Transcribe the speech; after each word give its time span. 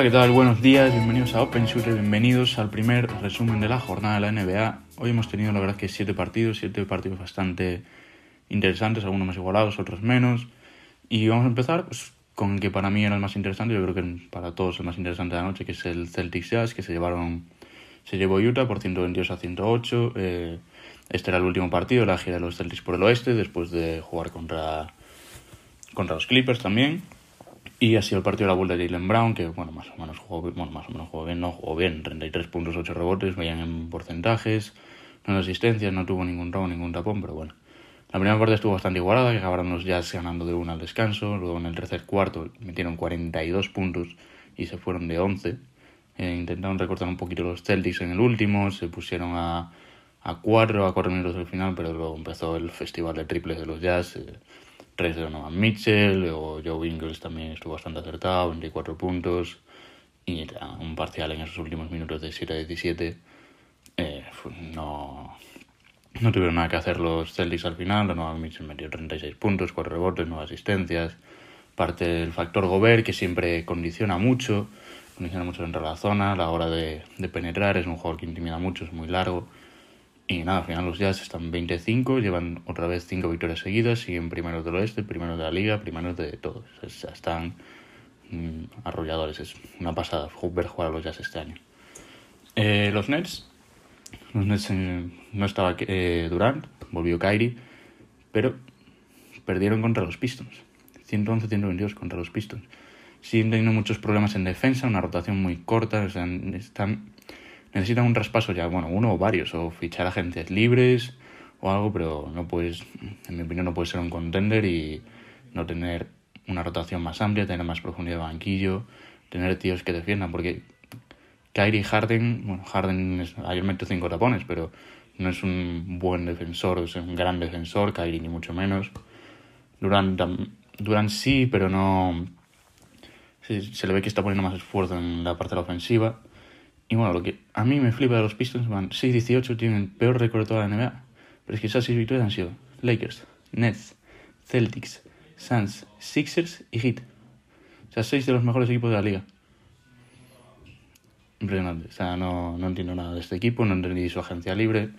Hola, 0.00 0.08
¿qué 0.08 0.16
tal? 0.16 0.30
Buenos 0.30 0.62
días, 0.62 0.94
bienvenidos 0.94 1.34
a 1.34 1.42
Open 1.42 1.66
Shooter, 1.66 1.92
bienvenidos 1.92 2.58
al 2.58 2.70
primer 2.70 3.06
resumen 3.20 3.60
de 3.60 3.68
la 3.68 3.78
jornada 3.78 4.14
de 4.14 4.20
la 4.22 4.32
NBA. 4.32 4.78
Hoy 4.96 5.10
hemos 5.10 5.28
tenido, 5.28 5.52
la 5.52 5.60
verdad, 5.60 5.76
que 5.76 5.88
siete 5.88 6.14
partidos, 6.14 6.56
siete 6.56 6.86
partidos 6.86 7.18
bastante 7.18 7.82
interesantes, 8.48 9.04
algunos 9.04 9.26
más 9.26 9.36
igualados, 9.36 9.78
otros 9.78 10.00
menos. 10.00 10.46
Y 11.10 11.28
vamos 11.28 11.44
a 11.44 11.48
empezar 11.48 11.84
pues, 11.84 12.14
con 12.34 12.54
el 12.54 12.60
que 12.60 12.70
para 12.70 12.88
mí 12.88 13.04
era 13.04 13.14
el 13.14 13.20
más 13.20 13.36
interesante, 13.36 13.74
yo 13.74 13.82
creo 13.82 13.94
que 13.94 14.26
para 14.30 14.52
todos 14.52 14.80
el 14.80 14.86
más 14.86 14.96
interesante 14.96 15.36
de 15.36 15.42
la 15.42 15.46
noche, 15.46 15.66
que 15.66 15.72
es 15.72 15.84
el 15.84 16.08
Celtics 16.08 16.48
Jazz, 16.48 16.72
que 16.72 16.82
se 16.82 16.94
llevaron 16.94 17.44
se 18.04 18.16
llevó 18.16 18.36
Utah 18.36 18.66
por 18.66 18.80
122 18.80 19.30
a 19.30 19.36
108. 19.36 20.12
Eh, 20.16 20.58
este 21.10 21.30
era 21.30 21.36
el 21.36 21.44
último 21.44 21.68
partido, 21.68 22.06
la 22.06 22.16
gira 22.16 22.36
de 22.36 22.40
los 22.40 22.56
Celtics 22.56 22.80
por 22.80 22.94
el 22.94 23.02
oeste, 23.02 23.34
después 23.34 23.70
de 23.70 24.00
jugar 24.00 24.30
contra, 24.30 24.94
contra 25.92 26.14
los 26.14 26.26
Clippers 26.26 26.60
también. 26.60 27.02
Y 27.78 28.00
sido 28.02 28.18
el 28.18 28.22
partido 28.22 28.46
de 28.46 28.52
la 28.52 28.56
vuelta 28.56 28.76
de 28.76 28.86
Jalen 28.86 29.08
Brown, 29.08 29.34
que 29.34 29.46
bueno, 29.46 29.72
más 29.72 29.88
o 29.88 30.00
menos 30.00 30.18
jugó, 30.18 30.42
bueno, 30.42 30.70
más 30.70 30.86
o 30.88 30.92
menos 30.92 31.08
jugó 31.08 31.24
bien, 31.24 31.40
no 31.40 31.52
jugó 31.52 31.76
bien, 31.76 32.02
33 32.02 32.46
puntos, 32.48 32.76
8 32.76 32.92
rebotes, 32.92 33.36
vayan 33.36 33.60
en 33.60 33.88
porcentajes, 33.88 34.74
no 35.26 35.38
asistencias, 35.38 35.92
no 35.92 36.04
tuvo 36.04 36.24
ningún 36.24 36.52
robo, 36.52 36.68
ningún 36.68 36.92
tapón, 36.92 37.22
pero 37.22 37.34
bueno. 37.34 37.54
La 38.12 38.18
primera 38.18 38.38
parte 38.38 38.54
estuvo 38.54 38.72
bastante 38.72 38.98
igualada, 38.98 39.30
que 39.32 39.38
acabaron 39.38 39.70
los 39.70 39.84
Jazz 39.84 40.12
ganando 40.12 40.44
de 40.44 40.52
una 40.52 40.72
al 40.72 40.80
descanso, 40.80 41.36
luego 41.36 41.58
en 41.58 41.66
el 41.66 41.74
tercer 41.74 42.04
cuarto 42.04 42.50
metieron 42.58 42.96
42 42.96 43.68
puntos 43.68 44.16
y 44.56 44.66
se 44.66 44.76
fueron 44.78 45.08
de 45.08 45.18
11. 45.18 45.56
Eh, 46.18 46.36
intentaron 46.36 46.78
recortar 46.78 47.08
un 47.08 47.16
poquito 47.16 47.44
los 47.44 47.62
Celtics 47.62 48.00
en 48.00 48.10
el 48.10 48.20
último, 48.20 48.70
se 48.72 48.88
pusieron 48.88 49.30
a, 49.36 49.72
a 50.22 50.40
4, 50.42 50.86
a 50.86 50.92
4 50.92 51.10
minutos 51.10 51.36
del 51.36 51.46
final, 51.46 51.74
pero 51.74 51.92
luego 51.92 52.16
empezó 52.16 52.56
el 52.56 52.70
festival 52.70 53.14
de 53.14 53.24
triples 53.24 53.58
de 53.58 53.66
los 53.66 53.80
Jazz. 53.80 54.16
Eh, 54.16 54.34
tres 55.00 55.16
de 55.16 55.22
Donovan 55.22 55.58
Mitchell, 55.58 56.28
o 56.28 56.60
Joe 56.62 56.86
Ingles 56.86 57.20
también 57.20 57.52
estuvo 57.52 57.72
bastante 57.72 58.00
acertado, 58.00 58.50
24 58.50 58.98
puntos, 58.98 59.56
y 60.26 60.46
un 60.78 60.94
parcial 60.94 61.32
en 61.32 61.40
esos 61.40 61.56
últimos 61.56 61.90
minutos 61.90 62.20
de 62.20 62.30
7 62.30 62.52
a 62.52 62.56
17. 62.56 63.16
Eh, 63.96 64.24
no, 64.74 65.38
no 66.20 66.32
tuvieron 66.32 66.56
nada 66.56 66.68
que 66.68 66.76
hacer 66.76 67.00
los 67.00 67.32
Celtics 67.32 67.64
al 67.64 67.76
final, 67.76 68.08
Donovan 68.08 68.42
Mitchell 68.42 68.66
metió 68.66 68.90
36 68.90 69.36
puntos, 69.36 69.72
4 69.72 69.90
rebotes, 69.90 70.28
9 70.28 70.44
asistencias, 70.44 71.16
parte 71.76 72.06
del 72.06 72.34
factor 72.34 72.66
Gobert 72.66 73.02
que 73.02 73.14
siempre 73.14 73.64
condiciona 73.64 74.18
mucho, 74.18 74.68
condiciona 75.16 75.46
mucho 75.46 75.62
dentro 75.62 75.80
de 75.80 75.88
la 75.88 75.96
zona 75.96 76.32
a 76.32 76.36
la 76.36 76.50
hora 76.50 76.68
de, 76.68 77.04
de 77.16 77.28
penetrar, 77.30 77.78
es 77.78 77.86
un 77.86 77.96
jugador 77.96 78.20
que 78.20 78.26
intimida 78.26 78.58
mucho, 78.58 78.84
es 78.84 78.92
muy 78.92 79.08
largo. 79.08 79.48
Y 80.30 80.44
nada, 80.44 80.58
al 80.58 80.64
final 80.64 80.84
los 80.84 80.96
Jazz 80.96 81.22
están 81.22 81.50
25, 81.50 82.20
llevan 82.20 82.62
otra 82.64 82.86
vez 82.86 83.04
5 83.04 83.28
victorias 83.28 83.58
seguidas, 83.58 83.98
siguen 83.98 84.28
primeros 84.28 84.64
del 84.64 84.76
oeste, 84.76 85.02
primeros 85.02 85.36
de 85.36 85.42
la 85.42 85.50
liga, 85.50 85.80
primeros 85.80 86.16
de 86.16 86.30
todo. 86.36 86.62
O 86.84 86.88
sea, 86.88 87.10
están 87.10 87.56
mmm, 88.30 88.66
arrolladores, 88.84 89.40
es 89.40 89.56
una 89.80 89.92
pasada 89.92 90.28
ver 90.52 90.68
jugar 90.68 90.90
a 90.90 90.92
los 90.92 91.02
Jazz 91.02 91.18
este 91.18 91.40
año. 91.40 91.56
Eh, 92.54 92.92
los 92.94 93.08
Nets, 93.08 93.50
los 94.32 94.46
Nets 94.46 94.70
eh, 94.70 95.10
no 95.32 95.46
estaba 95.46 95.74
eh, 95.80 96.28
Durant, 96.30 96.64
volvió 96.92 97.18
Kyrie, 97.18 97.56
pero 98.30 98.54
perdieron 99.44 99.82
contra 99.82 100.04
los 100.04 100.16
Pistons. 100.16 100.62
111-122 101.10 101.94
contra 101.94 102.16
los 102.16 102.30
Pistons. 102.30 102.62
Siguen 103.20 103.50
teniendo 103.50 103.72
muchos 103.72 103.98
problemas 103.98 104.36
en 104.36 104.44
defensa, 104.44 104.86
una 104.86 105.00
rotación 105.00 105.42
muy 105.42 105.56
corta, 105.56 106.04
o 106.04 106.08
sea, 106.08 106.24
están 106.54 107.10
necesitan 107.72 108.04
un 108.04 108.14
traspaso 108.14 108.52
ya, 108.52 108.66
bueno, 108.66 108.88
uno 108.88 109.14
o 109.14 109.18
varios, 109.18 109.54
o 109.54 109.70
fichar 109.70 110.06
agentes 110.06 110.50
libres 110.50 111.14
o 111.60 111.70
algo, 111.70 111.92
pero 111.92 112.30
no 112.34 112.48
puedes, 112.48 112.82
en 113.28 113.36
mi 113.36 113.42
opinión, 113.42 113.66
no 113.66 113.74
puedes 113.74 113.90
ser 113.90 114.00
un 114.00 114.10
contender 114.10 114.64
y 114.64 115.02
no 115.52 115.66
tener 115.66 116.06
una 116.48 116.62
rotación 116.62 117.02
más 117.02 117.20
amplia, 117.20 117.46
tener 117.46 117.64
más 117.64 117.80
profundidad 117.80 118.16
de 118.16 118.22
banquillo, 118.22 118.84
tener 119.28 119.56
tíos 119.58 119.82
que 119.82 119.92
defiendan, 119.92 120.32
porque 120.32 120.62
Kyrie 121.52 121.84
Harden, 121.84 122.46
bueno, 122.46 122.64
Harden 122.64 123.20
es, 123.20 123.36
ayer 123.38 123.62
metió 123.62 123.86
cinco 123.86 124.08
tapones, 124.08 124.42
pero 124.46 124.72
no 125.18 125.28
es 125.28 125.42
un 125.42 125.98
buen 126.00 126.24
defensor, 126.24 126.78
es 126.80 126.96
un 126.96 127.14
gran 127.14 127.38
defensor, 127.38 127.92
Kyrie 127.92 128.20
ni 128.20 128.28
mucho 128.28 128.52
menos. 128.52 128.90
Durant, 129.80 130.20
Durant 130.78 131.10
sí, 131.10 131.46
pero 131.46 131.68
no... 131.68 132.26
Se, 133.42 133.62
se 133.62 133.86
le 133.86 133.94
ve 133.94 134.02
que 134.02 134.08
está 134.08 134.22
poniendo 134.22 134.48
más 134.48 134.54
esfuerzo 134.54 134.96
en 134.96 135.24
la 135.24 135.36
parte 135.36 135.50
de 135.50 135.56
la 135.56 135.62
ofensiva 135.62 136.20
y 136.90 136.96
bueno, 136.96 137.12
lo 137.12 137.22
que 137.22 137.38
a 137.54 137.64
mí 137.64 137.78
me 137.78 137.92
flipa 137.92 138.16
de 138.16 138.22
los 138.22 138.34
Pistons, 138.34 138.68
van 138.68 138.90
6-18, 138.90 139.56
tienen 139.56 139.82
el 139.82 139.88
peor 139.88 140.18
récord 140.18 140.40
de 140.40 140.46
toda 140.46 140.68
la 140.68 140.76
NBA. 140.76 141.04
Pero 141.46 141.54
es 141.54 141.60
que 141.60 141.68
esas 141.68 141.84
seis 141.84 141.96
victorias 141.96 142.24
han 142.24 142.32
sido 142.32 142.50
Lakers, 142.82 143.24
Nets, 143.52 143.94
Celtics, 144.44 145.00
Suns, 145.36 145.86
Sixers 146.00 146.64
y 146.72 146.80
Heat. 146.80 146.98
O 147.90 147.92
sea, 147.92 148.02
seis 148.02 148.26
de 148.26 148.32
los 148.32 148.42
mejores 148.42 148.68
equipos 148.68 148.90
de 148.90 148.96
la 148.96 149.02
liga. 149.02 149.22
Impresionante. 151.38 151.86
O 151.86 151.92
sea, 151.92 152.16
no, 152.16 152.58
no 152.58 152.66
entiendo 152.66 152.92
nada 152.96 153.14
de 153.14 153.20
este 153.20 153.36
equipo, 153.36 153.64
no 153.64 153.74
entendí 153.74 154.08
su 154.08 154.18
agencia 154.18 154.56
libre, 154.56 154.90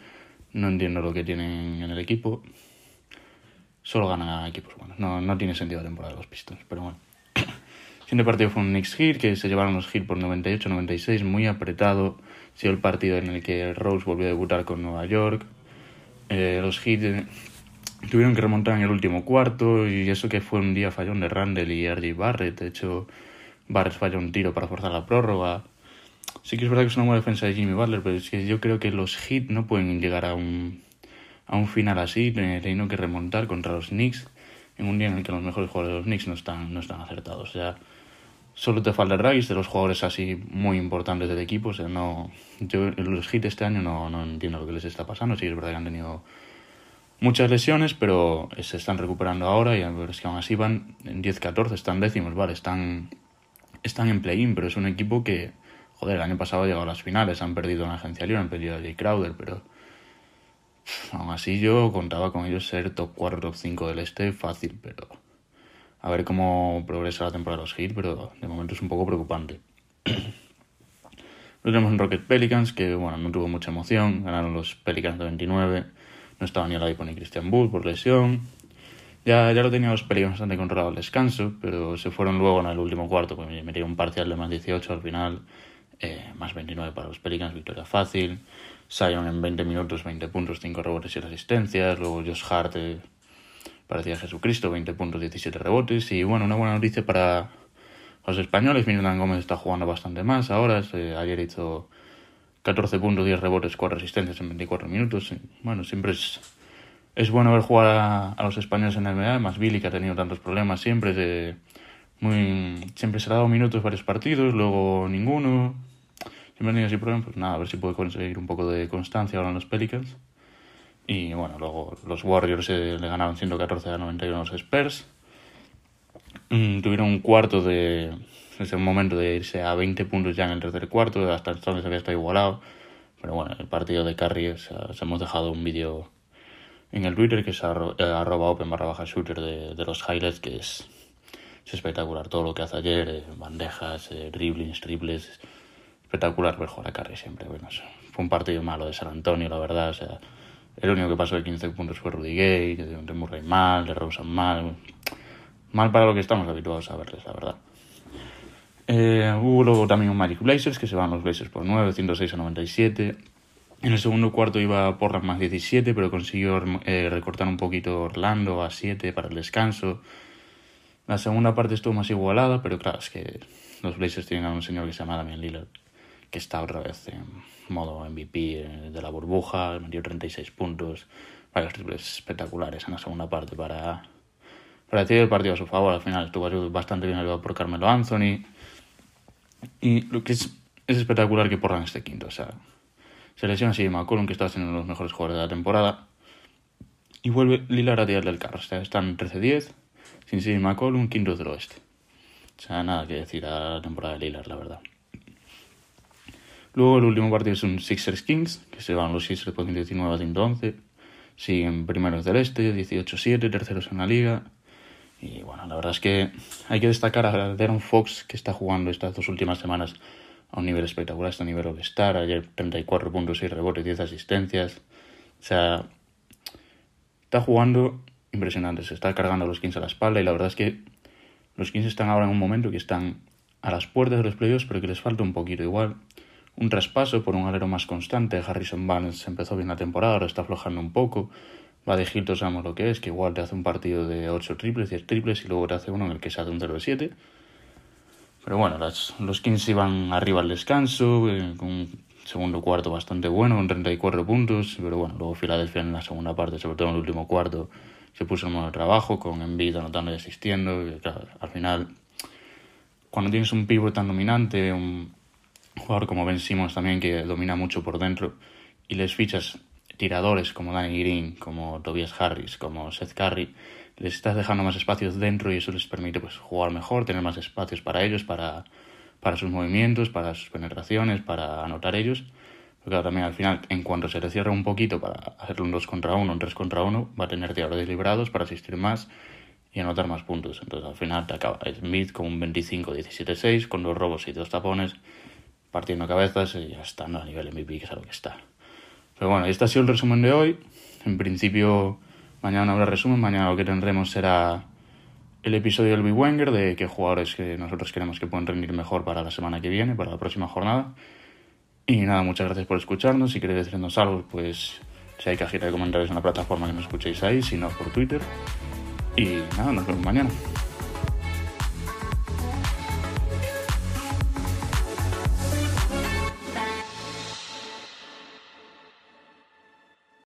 no 0.54 0.70
entiendo 0.70 1.02
lo 1.02 1.12
que 1.12 1.26
tienen 1.26 1.84
en 1.84 1.92
el 1.92 2.00
equipo. 2.00 2.42
Solo 3.84 4.08
ganan 4.08 4.46
equipos 4.48 4.78
buenos. 4.78 4.98
No, 4.98 5.20
no 5.20 5.38
tiene 5.38 5.56
sentido 5.56 5.82
la 5.82 5.88
temporada 5.88 6.14
de 6.14 6.20
los 6.20 6.28
Pistons, 6.28 6.62
pero 6.70 6.84
bueno. 6.84 6.98
Siguiente 8.12 8.30
partido 8.30 8.50
fue 8.50 8.64
un 8.64 8.72
Knicks 8.72 8.96
Heat, 8.96 9.18
que 9.20 9.38
se 9.38 9.48
llevaron 9.48 9.74
los 9.74 9.88
Heat 9.88 10.06
por 10.06 10.18
98-96, 10.18 11.24
muy 11.24 11.48
apretado. 11.48 12.18
Ha 12.54 12.60
sido 12.60 12.74
el 12.74 12.80
partido 12.80 13.18
en 13.18 13.28
el 13.28 13.42
que 13.42 13.74
Rose 13.74 14.04
volvió 14.04 14.26
a 14.26 14.28
debutar 14.28 14.66
con 14.66 14.82
Nueva 14.82 15.06
York. 15.06 15.46
Eh, 16.28 16.60
los 16.62 16.78
Heat 16.82 17.04
eh, 17.04 17.26
tuvieron 18.10 18.36
que 18.36 18.42
remontar 18.42 18.76
en 18.76 18.82
el 18.82 18.90
último 18.90 19.24
cuarto, 19.24 19.88
y 19.88 20.10
eso 20.10 20.28
que 20.28 20.42
fue 20.42 20.60
un 20.60 20.74
día 20.74 20.92
fallón 20.92 21.22
de 21.22 21.30
Randall 21.30 21.72
y 21.72 21.86
R.J. 21.86 22.20
Barrett. 22.20 22.60
De 22.60 22.68
hecho, 22.68 23.08
Barrett 23.70 23.98
falló 23.98 24.18
un 24.18 24.34
tiro 24.34 24.54
para 24.54 24.68
forzar 24.68 24.92
la 24.92 25.06
prórroga. 25.06 25.64
Sí 26.44 26.58
que 26.58 26.66
es 26.66 26.70
verdad 26.70 26.84
que 26.84 26.90
es 26.90 26.98
una 26.98 27.06
buena 27.06 27.22
defensa 27.22 27.46
de 27.46 27.54
Jimmy 27.54 27.72
Butler, 27.72 28.02
pero 28.04 28.18
es 28.18 28.30
que 28.30 28.46
yo 28.46 28.60
creo 28.60 28.78
que 28.78 28.92
los 28.92 29.16
Heat 29.16 29.46
no 29.48 29.68
pueden 29.68 30.02
llegar 30.02 30.26
a 30.26 30.34
un, 30.34 30.82
a 31.48 31.56
un 31.56 31.70
final 31.70 31.98
así, 31.98 32.32
teniendo 32.34 32.90
que 32.90 32.98
remontar 32.98 33.48
contra 33.48 33.72
los 33.72 33.88
Knicks 33.88 34.28
en 34.78 34.88
un 34.88 34.98
día 34.98 35.08
en 35.08 35.18
el 35.18 35.24
que 35.24 35.32
los 35.32 35.42
mejores 35.42 35.70
jugadores 35.70 35.94
de 35.94 36.00
los 36.00 36.06
Knicks 36.06 36.28
no 36.28 36.34
están, 36.34 36.74
no 36.74 36.80
están 36.80 37.02
acertados. 37.02 37.50
O 37.50 37.54
sea, 37.54 37.76
Solo 38.54 38.82
te 38.82 38.92
falta 38.92 39.16
el 39.16 39.24
Rice, 39.24 39.50
de 39.50 39.56
los 39.56 39.68
jugadores 39.68 40.04
así 40.04 40.36
muy 40.50 40.78
importantes 40.78 41.30
del 41.30 41.40
equipo. 41.40 41.70
O 41.70 41.74
sea, 41.74 41.88
no, 41.88 42.32
yo 42.60 42.92
los 42.92 43.34
hits 43.34 43.46
este 43.46 43.66
año 43.66 43.82
no, 43.82 44.10
no 44.10 44.24
entiendo 44.24 44.60
lo 44.60 44.66
que 44.66 44.74
les 44.74 44.86
está 44.86 45.06
pasando. 45.06 45.36
Sí, 45.38 45.48
es 45.48 45.56
verdad 45.56 45.70
que 45.70 45.76
han 45.78 45.84
tenido 45.86 46.22
muchas 47.22 47.50
lesiones, 47.50 47.94
pero 47.94 48.50
se 48.60 48.78
están 48.78 48.98
recuperando 48.98 49.46
ahora 49.48 49.78
y 49.78 49.82
es 50.10 50.20
que 50.20 50.28
aún 50.28 50.38
así 50.38 50.56
van 50.56 50.96
en 51.06 51.24
10-14, 51.24 51.72
están 51.74 52.00
décimos, 52.02 52.36
vale, 52.36 52.54
están, 52.54 53.10
están 53.84 54.10
en 54.10 54.22
play-in, 54.22 54.54
pero 54.54 54.68
es 54.68 54.76
un 54.76 54.88
equipo 54.88 55.24
que, 55.24 55.52
joder, 55.96 56.18
el 56.18 56.22
año 56.22 56.38
pasado 56.38 56.64
ha 56.64 56.66
llegado 56.66 56.84
a 56.84 56.88
las 56.88 57.04
finales, 57.04 57.42
han 57.42 57.56
perdido 57.56 57.84
en 57.84 57.90
la 57.90 57.96
agencia 57.96 58.26
libre, 58.26 58.42
han 58.42 58.50
perdido 58.50 58.76
a 58.76 58.80
Jay 58.80 58.96
Crowder, 58.96 59.34
pero 59.38 59.62
aún 61.12 61.32
así 61.32 61.60
yo 61.60 61.92
contaba 61.92 62.32
con 62.32 62.46
ellos 62.46 62.68
ser 62.68 62.90
top 62.92 63.12
4, 63.16 63.40
top 63.40 63.56
5 63.56 63.88
del 63.88 64.00
este 64.00 64.34
fácil, 64.34 64.80
pero 64.82 65.08
a 66.02 66.10
ver 66.10 66.24
cómo 66.24 66.84
progresa 66.88 67.26
la 67.26 67.32
temporada 67.32 67.58
de 67.58 67.64
los 67.64 67.74
Heat, 67.76 67.94
pero 67.94 68.32
de 68.42 68.48
momento 68.48 68.74
es 68.74 68.82
un 68.82 68.90
poco 68.90 69.06
preocupante. 69.06 69.60
Luego 71.64 71.78
tenemos 71.78 71.92
un 71.92 72.00
Rocket 72.00 72.26
Pelicans, 72.26 72.74
que 72.74 72.96
bueno, 72.96 73.18
no 73.18 73.32
tuvo 73.32 73.48
mucha 73.48 73.70
emoción, 73.70 74.24
ganaron 74.24 74.54
los 74.54 74.76
Pelicans 74.76 75.20
de 75.20 75.26
29, 75.26 75.86
no 76.40 76.46
estaba 76.46 76.68
ni 76.68 76.76
Oladipo 76.76 77.06
ni 77.06 77.14
Christian 77.14 77.52
Bull 77.52 77.70
por 77.70 77.86
lesión. 77.86 78.42
Ya, 79.26 79.52
ya 79.52 79.62
lo 79.62 79.70
tenían 79.70 79.92
los 79.92 80.02
Pelicans 80.02 80.34
bastante 80.34 80.58
controlado 80.58 80.90
al 80.90 80.96
descanso, 80.96 81.54
pero 81.62 81.98
se 81.98 82.10
fueron 82.10 82.40
luego 82.40 82.62
en 82.62 82.66
el 82.66 82.80
último 82.80 83.08
cuarto, 83.08 83.36
pues 83.36 83.48
metieron 83.64 83.92
un 83.92 83.96
parcial 83.96 84.28
de 84.28 84.36
más 84.36 84.50
18 84.50 84.92
al 84.92 85.02
final, 85.02 85.42
eh, 86.02 86.32
más 86.38 86.54
29 86.54 86.94
para 86.94 87.08
los 87.08 87.20
Pelicans, 87.20 87.54
victoria 87.54 87.86
fácil. 87.86 88.40
Sion 88.88 89.28
en 89.28 89.42
20 89.42 89.64
minutos, 89.64 90.04
20 90.04 90.28
puntos, 90.28 90.60
5 90.60 90.84
rebotes 90.84 91.16
y 91.16 91.20
asistencias. 91.20 92.00
Luego 92.00 92.24
Josh 92.26 92.44
Hart 92.50 92.74
eh, 92.76 92.98
parecía 93.88 94.18
Jesucristo, 94.18 94.70
20 94.72 94.94
puntos, 94.96 95.22
17 95.22 95.58
rebotes. 95.60 96.12
Y 96.12 96.24
bueno, 96.24 96.46
una 96.46 96.56
buena 96.56 96.74
noticia 96.74 97.06
para 97.06 97.50
los 98.26 98.38
españoles. 98.38 98.88
Miranda 98.88 99.16
Gómez 99.16 99.40
está 99.40 99.56
jugando 99.56 99.86
bastante 99.86 100.24
más 100.24 100.52
ahora. 100.52 100.84
ayer 101.20 101.40
hizo 101.40 101.90
14 102.64 103.00
puntos, 103.00 103.26
10 103.26 103.40
rebotes, 103.40 103.78
4 103.78 103.98
asistencias 103.98 104.40
en 104.42 104.50
24 104.50 104.88
minutos. 104.88 105.34
Bueno, 105.64 105.84
siempre 105.84 106.12
es, 106.12 106.42
es 107.16 107.32
bueno 107.32 107.54
ver 107.54 107.62
jugar 107.62 108.36
a, 108.38 108.44
los 108.44 108.58
españoles 108.58 108.96
en 108.96 109.08
el 109.08 109.16
NBA. 109.16 109.40
Más 109.40 109.58
Billy, 109.58 109.80
que 109.80 109.88
ha 109.88 109.92
tenido 109.92 110.16
tantos 110.16 110.40
problemas 110.40 110.82
siempre. 110.82 111.14
De, 111.14 111.56
muy, 112.20 112.92
siempre 112.96 113.20
se 113.20 113.30
ha 113.30 113.36
dado 113.36 113.48
minutos 113.48 113.82
varios 113.82 114.04
partidos, 114.04 114.54
luego 114.54 115.08
ninguno. 115.10 115.76
Tenido 116.62 116.86
así 116.86 116.98
problemas. 116.98 117.26
Pues 117.26 117.38
nada, 117.38 117.56
a 117.56 117.58
ver 117.58 117.68
si 117.68 117.78
puede 117.78 117.96
conseguir 117.96 118.38
un 118.38 118.46
poco 118.46 118.70
de 118.70 118.88
constancia 118.88 119.40
ahora 119.40 119.50
en 119.50 119.56
los 119.56 119.66
Pelicans. 119.66 120.16
Y 121.08 121.34
bueno, 121.34 121.58
luego 121.58 121.98
los 122.08 122.24
Warriors 122.24 122.70
eh, 122.70 122.98
le 123.00 123.08
ganaron 123.08 123.36
114 123.36 123.90
a 123.90 123.98
91 123.98 124.36
a 124.36 124.40
los 124.40 124.54
Spurs. 124.54 125.08
Mm, 126.50 126.82
tuvieron 126.82 127.08
un 127.08 127.20
cuarto 127.20 127.62
de. 127.62 128.14
ese 128.60 128.78
momento 128.78 129.18
de 129.18 129.38
irse 129.38 129.64
a 129.64 129.74
20 129.74 130.06
puntos 130.06 130.36
ya 130.36 130.46
en 130.46 130.52
el 130.52 130.60
tercer 130.60 130.88
cuarto, 130.88 131.32
hasta 131.34 131.52
entonces 131.52 131.84
había 131.84 131.98
estado 131.98 132.18
igualado. 132.18 132.62
Pero 133.20 133.34
bueno, 133.34 133.56
el 133.58 133.68
partido 133.68 134.04
de 134.04 134.16
Curry, 134.16 134.56
hemos 135.02 135.20
dejado 135.20 135.52
un 135.52 135.64
vídeo 135.64 136.10
en 136.92 137.06
el 137.06 137.16
Twitter 137.16 137.44
que 137.44 137.52
es 137.52 137.64
arroba 137.64 138.50
open 138.50 138.70
barra 138.70 138.86
baja 138.86 139.06
shooter 139.06 139.40
de, 139.40 139.86
los 139.86 140.04
highlights, 140.08 140.40
que 140.40 140.58
es, 140.58 140.88
es 141.66 141.74
espectacular 141.74 142.28
todo 142.30 142.44
lo 142.44 142.54
que 142.54 142.62
hace 142.62 142.78
ayer, 142.78 143.10
eh, 143.10 143.24
bandejas, 143.38 144.12
eh, 144.12 144.30
dribblings, 144.32 144.82
triples, 144.82 145.40
espectacular 146.12 146.58
ver 146.58 146.68
jugar 146.68 146.90
a 146.90 146.92
Curry 146.92 147.16
siempre. 147.16 147.48
Bueno, 147.48 147.70
fue 148.12 148.24
un 148.24 148.30
partido 148.30 148.62
malo 148.62 148.86
de 148.86 148.94
San 148.94 149.08
Antonio, 149.08 149.48
la 149.48 149.60
verdad, 149.60 149.92
o 149.92 149.94
sea, 149.94 150.20
el 150.76 150.90
único 150.90 151.08
que 151.08 151.16
pasó 151.16 151.36
de 151.36 151.44
15 151.44 151.70
puntos 151.70 152.00
fue 152.00 152.12
Rudy 152.12 152.36
Gay, 152.36 152.76
de 152.76 153.14
Murray 153.14 153.42
mal, 153.42 153.86
de 153.86 153.94
Rosen 153.94 154.28
mal, 154.28 154.76
mal 155.72 155.92
para 155.92 156.06
lo 156.06 156.14
que 156.14 156.20
estamos 156.20 156.48
habituados 156.50 156.92
a 156.92 156.98
verles, 156.98 157.24
la 157.26 157.34
verdad. 157.34 157.56
Eh, 158.88 159.34
hubo 159.42 159.64
luego 159.64 159.88
también 159.88 160.12
un 160.12 160.18
Magic 160.18 160.40
Blazers, 160.40 160.78
que 160.78 160.88
se 160.88 160.98
van 160.98 161.12
los 161.12 161.24
Blazers 161.24 161.50
por 161.50 161.66
9, 161.66 161.94
106 161.94 162.34
a 162.34 162.38
97. 162.38 163.16
En 163.84 163.92
el 163.94 163.98
segundo 163.98 164.34
cuarto 164.34 164.60
iba 164.60 164.98
Portland 164.98 165.26
más 165.26 165.40
17, 165.40 165.94
pero 165.94 166.12
consiguió 166.12 166.62
eh, 166.84 167.08
recortar 167.10 167.48
un 167.48 167.56
poquito 167.56 168.02
Orlando 168.02 168.62
a 168.64 168.70
7 168.70 169.14
para 169.14 169.30
el 169.30 169.36
descanso. 169.36 170.02
La 171.08 171.18
segunda 171.18 171.56
parte 171.56 171.74
estuvo 171.74 171.94
más 171.94 172.10
igualada, 172.10 172.62
pero 172.62 172.78
claro, 172.80 173.00
es 173.00 173.10
que 173.10 173.40
los 173.82 173.98
Blazers 173.98 174.28
tienen 174.28 174.46
a 174.46 174.52
un 174.52 174.62
señor 174.62 174.86
que 174.88 174.94
se 174.94 175.00
llama 175.00 175.18
Damian 175.18 175.40
Lillard, 175.40 175.68
que 176.32 176.40
está 176.40 176.62
otra 176.62 176.80
vez 176.80 177.08
en 177.10 177.26
modo 177.70 178.10
MVP 178.10 178.62
eh, 178.62 178.90
de 178.92 179.02
la 179.02 179.10
burbuja, 179.10 179.78
metió 179.80 180.02
36 180.02 180.50
puntos, 180.52 181.06
varios 181.54 181.74
triples 181.74 182.18
espectaculares 182.18 182.86
en 182.88 182.94
la 182.94 182.98
segunda 182.98 183.30
parte 183.30 183.56
para, 183.56 184.04
para 184.90 185.02
el 185.04 185.30
partido 185.30 185.54
a 185.54 185.58
su 185.58 185.68
favor. 185.68 185.94
Al 185.94 186.02
final 186.02 186.26
estuvo 186.26 186.70
bastante 186.70 187.06
bien 187.06 187.20
ayudado 187.20 187.42
por 187.42 187.54
Carmelo 187.54 187.88
Anthony. 187.88 188.44
Y 189.80 190.02
lo 190.04 190.24
que 190.24 190.34
es, 190.34 190.56
es 190.88 190.98
espectacular 190.98 191.50
que 191.50 191.58
Portland 191.58 191.86
este 191.86 192.02
quinto. 192.02 192.28
O 192.28 192.32
sea, 192.32 192.50
se 193.36 193.48
lesiona 193.48 193.72
así 193.72 193.88
McCollum, 193.88 194.26
que 194.26 194.34
está 194.34 194.50
siendo 194.50 194.70
uno 194.70 194.80
de 194.80 194.82
los 194.84 194.90
mejores 194.90 195.12
jugadores 195.12 195.38
de 195.38 195.44
la 195.44 195.50
temporada. 195.50 196.08
Y 197.24 197.30
vuelve 197.30 197.64
Lillard 197.68 198.00
a 198.00 198.06
tirarle 198.06 198.32
el 198.32 198.40
carro. 198.40 198.60
O 198.60 198.62
sea, 198.62 198.82
están 198.82 199.18
13-10, 199.18 199.72
sin 200.26 200.40
CJ 200.40 200.60
McCollum, 200.60 201.10
quinto 201.10 201.36
del 201.36 201.48
oeste. 201.48 201.76
O 202.58 202.62
sea, 202.62 202.84
nada 202.84 203.06
que 203.06 203.16
decir 203.16 203.46
a 203.46 203.76
la 203.76 203.82
temporada 203.82 204.16
de 204.16 204.20
Lillard, 204.22 204.48
la 204.48 204.56
verdad. 204.56 204.80
Luego 206.74 207.00
el 207.00 207.06
último 207.06 207.30
partido 207.30 207.54
es 207.54 207.64
un 207.64 207.80
Sixers 207.80 208.22
Kings, 208.24 208.66
que 208.72 208.82
se 208.82 208.94
van 208.94 209.12
los 209.12 209.26
Sixers 209.26 209.54
por 209.54 209.66
119 209.66 210.14
a 210.14 210.18
111. 210.18 210.76
Siguen 211.36 211.86
primeros 211.86 212.24
del 212.24 212.38
este, 212.38 212.74
18-7, 212.74 213.52
terceros 213.52 213.90
en 213.92 213.98
la 213.98 214.08
liga. 214.08 214.44
Y 215.22 215.42
bueno, 215.44 215.68
la 215.68 215.76
verdad 215.76 215.92
es 215.92 216.00
que 216.00 216.32
hay 216.70 216.80
que 216.80 216.88
destacar 216.88 217.26
a 217.26 217.56
Darren 217.56 217.82
Fox, 217.82 218.24
que 218.24 218.36
está 218.36 218.54
jugando 218.54 218.90
estas 218.90 219.16
dos 219.16 219.28
últimas 219.28 219.60
semanas 219.60 219.96
a 220.52 220.60
un 220.60 220.66
nivel 220.66 220.84
espectacular, 220.84 221.30
está 221.30 221.44
a 221.44 221.48
nivel 221.48 221.68
All-Star, 221.68 222.18
ayer 222.18 222.48
34 222.56 223.12
puntos, 223.12 223.38
6 223.38 223.52
rebotes, 223.52 223.84
10 223.84 224.00
asistencias. 224.00 224.82
O 225.40 225.44
sea, 225.44 225.86
está 227.24 227.42
jugando 227.42 228.02
impresionante, 228.32 228.84
se 228.84 228.94
está 228.94 229.14
cargando 229.14 229.46
a 229.46 229.48
los 229.48 229.60
Kings 229.60 229.78
a 229.78 229.80
la 229.80 229.88
espalda 229.88 230.22
y 230.22 230.24
la 230.24 230.32
verdad 230.32 230.48
es 230.48 230.56
que 230.56 230.80
los 231.56 231.72
Kings 231.72 231.86
están 231.86 232.10
ahora 232.10 232.26
en 232.26 232.32
un 232.32 232.40
momento 232.40 232.72
que 232.72 232.78
están 232.78 233.18
a 233.62 233.72
las 233.72 233.88
puertas 233.88 234.18
de 234.18 234.24
los 234.24 234.36
playoffs, 234.36 234.66
pero 234.66 234.82
que 234.82 234.88
les 234.88 235.02
falta 235.02 235.24
un 235.24 235.34
poquito 235.34 235.64
igual. 235.64 235.96
Un 236.56 236.70
traspaso 236.70 237.24
por 237.24 237.36
un 237.36 237.48
alero 237.48 237.68
más 237.68 237.86
constante. 237.86 238.42
Harrison 238.46 238.86
Barnes 238.86 239.28
empezó 239.28 239.56
bien 239.56 239.70
la 239.70 239.76
temporada, 239.76 240.14
ahora 240.14 240.26
está 240.26 240.42
aflojando 240.42 240.80
un 240.80 240.92
poco. 240.92 241.30
Va 241.90 241.98
de 241.98 242.08
Hilton 242.12 242.36
sabemos 242.36 242.64
lo 242.64 242.76
que 242.76 242.92
es, 242.92 243.00
que 243.00 243.10
igual 243.10 243.34
te 243.34 243.42
hace 243.42 243.56
un 243.56 243.64
partido 243.64 244.08
de 244.08 244.30
8 244.30 244.58
triples, 244.58 244.90
10 244.90 245.08
triples 245.08 245.44
y 245.44 245.48
luego 245.48 245.68
te 245.68 245.74
hace 245.74 245.90
uno 245.90 246.06
en 246.06 246.12
el 246.12 246.20
que 246.20 246.30
se 246.30 246.40
hace 246.40 246.52
un 246.52 246.60
0 246.60 246.74
de 246.74 246.80
7. 246.80 247.12
Pero 248.44 248.58
bueno, 248.58 248.78
los 249.20 249.42
Kings 249.42 249.68
iban 249.70 250.14
arriba 250.14 250.42
al 250.42 250.50
descanso, 250.50 251.30
eh, 251.30 251.54
con 251.58 251.70
un 251.70 251.90
segundo 252.26 252.62
cuarto 252.62 252.92
bastante 252.92 253.28
bueno, 253.28 253.56
con 253.56 253.68
34 253.68 254.26
puntos. 254.26 254.78
Pero 254.82 254.98
bueno, 254.98 255.16
luego 255.18 255.36
Filadelfia 255.36 255.82
en 255.82 255.94
la 255.94 256.02
segunda 256.02 256.36
parte, 256.36 256.60
sobre 256.60 256.76
todo 256.76 256.90
en 256.90 256.96
el 256.96 257.00
último 257.02 257.28
cuarto, 257.28 257.70
se 258.14 258.26
puso 258.26 258.48
en 258.48 258.54
modo 258.54 258.72
trabajo, 258.72 259.20
con 259.20 259.42
Embiid 259.42 259.76
anotando 259.76 260.12
y 260.12 260.16
asistiendo. 260.16 260.84
Al 261.40 261.50
final, 261.50 261.88
cuando 263.10 263.32
tienes 263.32 263.52
un 263.54 263.66
pívot 263.66 263.94
tan 263.94 264.08
dominante, 264.08 264.74
jugador 265.82 266.08
como 266.08 266.26
Ben 266.26 266.40
Simmons 266.40 266.74
también 266.74 267.00
que 267.00 267.24
domina 267.24 267.56
mucho 267.56 267.84
por 267.84 268.00
dentro, 268.00 268.36
y 268.88 268.96
les 268.96 269.16
fichas 269.16 269.60
tiradores 269.98 270.54
como 270.54 270.74
Danny 270.74 271.00
Green, 271.00 271.36
como 271.36 271.82
Tobias 271.82 272.14
Harris, 272.20 272.58
como 272.58 272.92
Seth 272.92 273.14
Curry, 273.14 273.54
les 273.98 274.16
estás 274.16 274.36
dejando 274.36 274.64
más 274.64 274.76
espacios 274.76 275.20
dentro 275.20 275.54
y 275.54 275.58
eso 275.58 275.72
les 275.72 275.86
permite 275.86 276.20
pues, 276.20 276.38
jugar 276.38 276.72
mejor, 276.72 277.06
tener 277.06 277.22
más 277.22 277.38
espacios 277.38 277.82
para 277.82 278.04
ellos, 278.04 278.24
para, 278.24 278.64
para 279.20 279.38
sus 279.38 279.50
movimientos, 279.50 280.10
para 280.10 280.34
sus 280.34 280.50
penetraciones, 280.50 281.22
para 281.22 281.64
anotar 281.64 281.96
ellos. 281.96 282.24
Porque 282.84 283.00
también 283.04 283.26
al 283.26 283.36
final, 283.36 283.62
en 283.70 283.84
cuanto 283.84 284.10
se 284.10 284.20
le 284.20 284.32
cierra 284.32 284.50
un 284.52 284.64
poquito 284.64 285.00
para 285.00 285.36
hacerle 285.38 285.66
un 285.66 285.72
2 285.72 285.86
contra 285.86 286.16
1, 286.16 286.34
un 286.34 286.40
3 286.40 286.56
contra 286.56 286.82
1, 286.82 287.12
va 287.20 287.26
a 287.26 287.28
tener 287.28 287.54
tiradores 287.54 287.88
librados 287.88 288.32
para 288.32 288.46
asistir 288.46 288.76
más 288.76 289.08
y 289.72 289.80
anotar 289.80 290.08
más 290.08 290.24
puntos. 290.24 290.60
Entonces 290.64 290.90
al 290.90 290.96
final 290.96 291.28
te 291.28 291.36
acaba 291.36 291.60
Smith 291.80 292.12
con 292.12 292.26
un 292.26 292.42
25-17-6, 292.42 293.68
con 293.68 293.84
dos 293.84 293.96
robos 293.96 294.28
y 294.28 294.32
dos 294.32 294.50
tapones, 294.50 294.96
partiendo 295.72 296.08
cabezas 296.08 296.56
y 296.56 296.70
ya 296.70 296.82
está 296.82 297.06
a 297.06 297.26
nivel 297.26 297.52
MVP, 297.52 297.80
que 297.80 297.86
es 297.86 297.92
a 297.92 297.96
lo 297.96 298.02
que 298.02 298.10
está. 298.10 298.38
Pero 299.18 299.32
bueno, 299.32 299.46
este 299.46 299.66
ha 299.66 299.68
sido 299.68 299.82
el 299.82 299.88
resumen 299.88 300.22
de 300.22 300.34
hoy. 300.34 300.60
En 301.06 301.18
principio, 301.18 302.00
mañana 302.42 302.74
habrá 302.74 302.86
resumen. 302.86 303.20
Mañana 303.20 303.50
lo 303.50 303.56
que 303.56 303.66
tendremos 303.66 304.12
será 304.12 304.66
el 305.44 305.56
episodio 305.56 305.92
del 305.92 306.04
Big 306.04 306.14
Wenger, 306.14 306.52
de 306.52 306.76
qué 306.76 306.88
jugadores 306.88 307.36
que 307.36 307.58
nosotros 307.58 307.92
queremos 307.92 308.20
que 308.20 308.28
puedan 308.28 308.46
rendir 308.48 308.74
mejor 308.74 309.04
para 309.04 309.24
la 309.24 309.32
semana 309.32 309.62
que 309.62 309.70
viene, 309.70 309.96
para 309.96 310.12
la 310.12 310.18
próxima 310.18 310.48
jornada. 310.48 310.94
Y 311.88 311.98
nada, 312.02 312.22
muchas 312.24 312.46
gracias 312.46 312.68
por 312.68 312.78
escucharnos. 312.78 313.32
Si 313.32 313.40
queréis 313.40 313.66
decirnos 313.66 313.98
algo, 313.98 314.26
pues 314.30 314.82
si 315.18 315.30
hay 315.30 315.38
cajita 315.38 315.66
de 315.68 315.72
comentarios 315.72 316.10
en 316.10 316.16
la 316.16 316.22
plataforma 316.22 316.68
que 316.68 316.74
nos 316.74 316.84
escuchéis 316.84 317.24
ahí, 317.24 317.42
si 317.42 317.58
no 317.58 317.70
por 317.70 317.92
Twitter. 317.92 318.22
Y 319.16 319.40
nada, 319.58 319.72
nos 319.72 319.86
vemos 319.86 320.04
mañana. 320.04 320.30